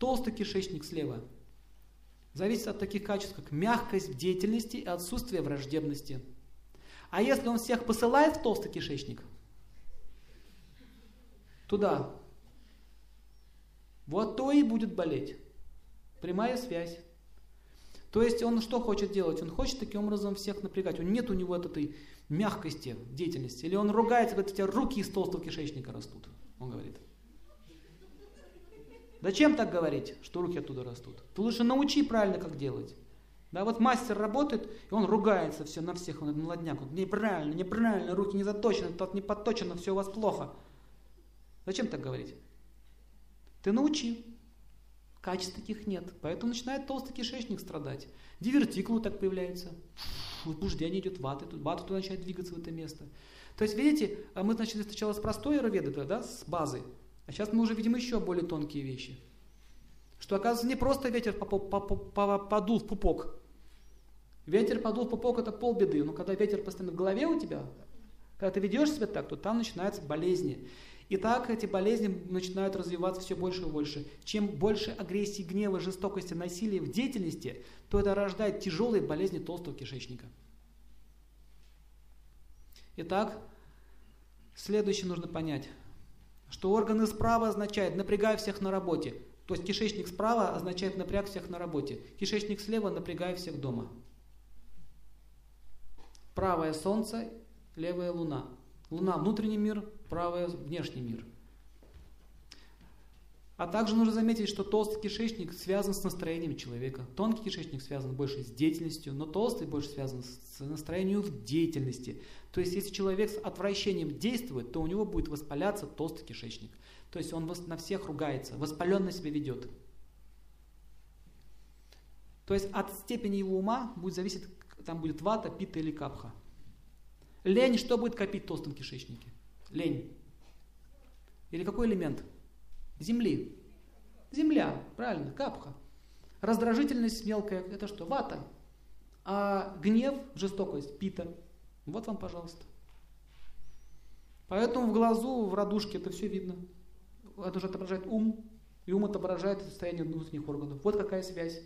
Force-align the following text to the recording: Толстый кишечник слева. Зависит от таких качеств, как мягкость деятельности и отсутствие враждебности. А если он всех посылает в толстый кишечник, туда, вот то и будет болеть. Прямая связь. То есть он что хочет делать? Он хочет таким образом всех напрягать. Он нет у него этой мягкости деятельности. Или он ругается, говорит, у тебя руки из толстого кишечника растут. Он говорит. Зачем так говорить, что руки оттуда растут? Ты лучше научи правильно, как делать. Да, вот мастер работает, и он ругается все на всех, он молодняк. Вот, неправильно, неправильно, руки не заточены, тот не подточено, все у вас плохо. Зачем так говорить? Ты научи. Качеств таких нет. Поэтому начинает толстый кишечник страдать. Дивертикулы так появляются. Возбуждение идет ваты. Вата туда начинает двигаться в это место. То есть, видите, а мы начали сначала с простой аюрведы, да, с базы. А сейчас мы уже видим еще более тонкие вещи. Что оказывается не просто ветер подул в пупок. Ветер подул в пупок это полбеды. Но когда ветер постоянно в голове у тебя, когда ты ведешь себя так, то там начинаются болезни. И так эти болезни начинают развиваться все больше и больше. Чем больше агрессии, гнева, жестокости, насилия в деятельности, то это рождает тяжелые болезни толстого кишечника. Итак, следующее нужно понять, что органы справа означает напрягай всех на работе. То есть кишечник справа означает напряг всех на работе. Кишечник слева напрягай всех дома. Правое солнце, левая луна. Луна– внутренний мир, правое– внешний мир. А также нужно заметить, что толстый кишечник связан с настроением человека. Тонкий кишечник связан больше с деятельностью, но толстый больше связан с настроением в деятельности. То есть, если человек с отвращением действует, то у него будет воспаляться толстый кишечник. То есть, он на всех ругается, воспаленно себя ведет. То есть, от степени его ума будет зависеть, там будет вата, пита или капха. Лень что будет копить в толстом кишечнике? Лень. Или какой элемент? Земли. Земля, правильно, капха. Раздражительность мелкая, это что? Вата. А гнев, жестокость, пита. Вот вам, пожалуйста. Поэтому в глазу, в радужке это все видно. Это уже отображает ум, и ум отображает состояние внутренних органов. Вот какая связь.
Толстый 0.00 0.32
кишечник 0.32 0.82
слева. 0.82 1.22
Зависит 2.32 2.68
от 2.68 2.78
таких 2.78 3.04
качеств, 3.04 3.36
как 3.36 3.52
мягкость 3.52 4.16
деятельности 4.16 4.78
и 4.78 4.84
отсутствие 4.86 5.42
враждебности. 5.42 6.20
А 7.10 7.20
если 7.20 7.48
он 7.48 7.58
всех 7.58 7.84
посылает 7.84 8.38
в 8.38 8.42
толстый 8.42 8.72
кишечник, 8.72 9.22
туда, 11.66 12.10
вот 14.06 14.38
то 14.38 14.50
и 14.52 14.62
будет 14.62 14.94
болеть. 14.94 15.36
Прямая 16.22 16.56
связь. 16.56 16.98
То 18.10 18.22
есть 18.22 18.42
он 18.42 18.62
что 18.62 18.80
хочет 18.80 19.12
делать? 19.12 19.42
Он 19.42 19.50
хочет 19.50 19.80
таким 19.80 20.04
образом 20.04 20.34
всех 20.34 20.62
напрягать. 20.62 20.98
Он 20.98 21.12
нет 21.12 21.28
у 21.28 21.34
него 21.34 21.54
этой 21.54 21.94
мягкости 22.30 22.96
деятельности. 23.10 23.66
Или 23.66 23.74
он 23.76 23.90
ругается, 23.90 24.34
говорит, 24.34 24.52
у 24.52 24.56
тебя 24.56 24.66
руки 24.66 25.00
из 25.00 25.10
толстого 25.10 25.44
кишечника 25.44 25.92
растут. 25.92 26.26
Он 26.58 26.70
говорит. 26.70 26.96
Зачем 29.20 29.54
так 29.54 29.70
говорить, 29.70 30.14
что 30.22 30.40
руки 30.40 30.58
оттуда 30.58 30.82
растут? 30.82 31.22
Ты 31.34 31.42
лучше 31.42 31.62
научи 31.62 32.02
правильно, 32.02 32.38
как 32.38 32.56
делать. 32.56 32.94
Да, 33.52 33.64
вот 33.64 33.80
мастер 33.80 34.16
работает, 34.16 34.70
и 34.90 34.94
он 34.94 35.04
ругается 35.04 35.64
все 35.64 35.80
на 35.80 35.94
всех, 35.94 36.22
он 36.22 36.38
молодняк. 36.38 36.80
Вот, 36.80 36.92
неправильно, 36.92 37.52
неправильно, 37.52 38.14
руки 38.14 38.36
не 38.36 38.44
заточены, 38.44 38.92
тот 38.92 39.12
не 39.12 39.20
подточено, 39.20 39.76
все 39.76 39.92
у 39.92 39.96
вас 39.96 40.08
плохо. 40.08 40.52
Зачем 41.66 41.88
так 41.88 42.00
говорить? 42.00 42.34
Ты 43.62 43.72
научи. 43.72 44.24
Качеств 45.20 45.54
таких 45.54 45.86
нет. 45.86 46.14
Поэтому 46.22 46.52
начинает 46.52 46.86
толстый 46.86 47.12
кишечник 47.12 47.60
страдать. 47.60 48.08
Дивертикулы 48.40 49.00
так 49.00 49.18
появляются. 49.18 49.68
Возбуждение 50.46 51.00
идет 51.00 51.20
ваты. 51.20 51.44
Вата 51.58 51.82
туда 51.82 51.96
начинает 51.96 52.22
двигаться 52.22 52.54
в 52.54 52.58
это 52.58 52.70
место. 52.70 53.04
То 53.58 53.64
есть, 53.64 53.76
видите, 53.76 54.18
а 54.34 54.42
мы 54.42 54.54
начали 54.54 54.82
сначала 54.82 55.12
с 55.12 55.20
простой 55.20 55.58
аюрведы, 55.58 55.90
да, 56.04 56.22
с 56.22 56.44
базы. 56.46 56.82
А 57.30 57.32
сейчас 57.32 57.52
мы 57.52 57.62
уже 57.62 57.74
видим 57.74 57.94
еще 57.94 58.18
более 58.18 58.44
тонкие 58.44 58.82
вещи. 58.82 59.16
Что 60.18 60.34
оказывается 60.34 60.66
не 60.66 60.74
просто 60.74 61.10
ветер 61.10 61.32
подул 61.32 62.80
в 62.80 62.86
пупок. 62.88 63.38
Ветер 64.46 64.80
подул 64.80 65.04
в 65.04 65.10
пупок 65.10 65.38
это 65.38 65.52
полбеды. 65.52 66.02
Но 66.02 66.12
когда 66.12 66.34
ветер 66.34 66.60
постоянно 66.60 66.90
в 66.90 66.96
голове 66.96 67.28
у 67.28 67.38
тебя, 67.38 67.64
когда 68.36 68.50
ты 68.50 68.58
ведешь 68.58 68.90
себя 68.90 69.06
так, 69.06 69.28
то 69.28 69.36
там 69.36 69.58
начинаются 69.58 70.02
болезни. 70.02 70.68
И 71.08 71.16
так 71.16 71.50
эти 71.50 71.66
болезни 71.66 72.08
начинают 72.28 72.74
развиваться 72.74 73.20
все 73.20 73.36
больше 73.36 73.62
и 73.62 73.66
больше. 73.66 74.08
Чем 74.24 74.48
больше 74.48 74.90
агрессии, 74.90 75.42
гнева, 75.42 75.78
жестокости, 75.78 76.34
насилия 76.34 76.80
в 76.80 76.90
деятельности, 76.90 77.64
то 77.90 78.00
это 78.00 78.16
рождает 78.16 78.58
тяжелые 78.58 79.02
болезни 79.02 79.38
толстого 79.38 79.76
кишечника. 79.76 80.26
Итак, 82.96 83.38
следующее 84.56 85.06
нужно 85.06 85.28
понять, 85.28 85.68
что 86.50 86.72
органы 86.72 87.06
справа 87.06 87.48
означает 87.48 87.96
напрягай 87.96 88.36
всех 88.36 88.60
на 88.60 88.70
работе. 88.70 89.14
То 89.46 89.54
есть 89.54 89.66
кишечник 89.66 90.06
справа 90.06 90.54
означает 90.54 90.96
напряг 90.96 91.26
всех 91.26 91.48
на 91.48 91.58
работе. 91.58 91.96
Кишечник 92.18 92.60
слева 92.60 92.90
напрягай 92.90 93.34
всех 93.34 93.60
дома. 93.60 93.90
Правое 96.34 96.72
солнце, 96.72 97.28
левая 97.74 98.12
луна. 98.12 98.46
Луна– 98.90 99.16
внутренний 99.18 99.56
мир, 99.56 99.88
правое– 100.08 100.46
внешний 100.48 101.02
мир. 101.02 101.24
А 103.60 103.66
также 103.66 103.94
нужно 103.94 104.14
заметить, 104.14 104.48
что 104.48 104.64
толстый 104.64 105.02
кишечник 105.02 105.52
связан 105.52 105.92
с 105.92 106.02
настроением 106.02 106.56
человека. 106.56 107.04
Тонкий 107.14 107.44
кишечник 107.44 107.82
связан 107.82 108.14
больше 108.14 108.42
с 108.42 108.50
деятельностью, 108.50 109.12
но 109.12 109.26
толстый 109.26 109.66
больше 109.66 109.90
связан 109.90 110.22
с 110.22 110.60
настроением 110.60 111.20
в 111.20 111.44
деятельности. 111.44 112.22
То 112.52 112.60
есть, 112.60 112.72
если 112.72 112.88
человек 112.88 113.28
с 113.28 113.36
отвращением 113.36 114.18
действует, 114.18 114.72
то 114.72 114.80
у 114.80 114.86
него 114.86 115.04
будет 115.04 115.28
воспаляться 115.28 115.86
толстый 115.86 116.24
кишечник. 116.24 116.70
То 117.10 117.18
есть, 117.18 117.34
он 117.34 117.52
на 117.66 117.76
всех 117.76 118.06
ругается, 118.06 118.56
воспаленно 118.56 119.12
себя 119.12 119.28
ведет. 119.28 119.68
То 122.46 122.54
есть, 122.54 122.70
от 122.72 122.90
степени 122.94 123.36
его 123.36 123.58
ума 123.58 123.92
будет 123.94 124.14
зависеть, 124.14 124.44
там 124.86 125.02
будет 125.02 125.20
вата, 125.20 125.50
пита 125.50 125.80
или 125.80 125.90
капха. 125.90 126.32
Лень 127.44 127.76
что 127.76 127.98
будет 127.98 128.14
копить 128.14 128.44
в 128.44 128.46
толстом 128.46 128.72
кишечнике? 128.72 129.28
Лень. 129.68 130.16
Или 131.50 131.62
какой 131.62 131.88
элемент? 131.88 132.24
Земли. 133.00 133.58
Земля, 134.30 134.80
правильно, 134.96 135.32
капха. 135.32 135.74
Раздражительность 136.40 137.26
мелкая, 137.26 137.62
это 137.62 137.88
что? 137.88 138.06
Вата. 138.06 138.46
А 139.24 139.76
гнев, 139.82 140.14
жестокость, 140.34 140.98
пита. 140.98 141.34
Вот 141.86 142.06
вам, 142.06 142.16
пожалуйста. 142.16 142.64
Поэтому 144.48 144.90
в 144.90 144.92
глазу, 144.92 145.46
в 145.46 145.54
радужке 145.54 145.98
это 145.98 146.10
все 146.10 146.28
видно. 146.28 146.56
Это 147.36 147.58
уже 147.58 147.68
отображает 147.68 148.06
ум, 148.06 148.44
и 148.86 148.92
ум 148.92 149.04
отображает 149.04 149.62
состояние 149.62 150.04
внутренних 150.04 150.48
органов. 150.48 150.80
Вот 150.84 150.96
какая 150.96 151.22
связь. 151.22 151.62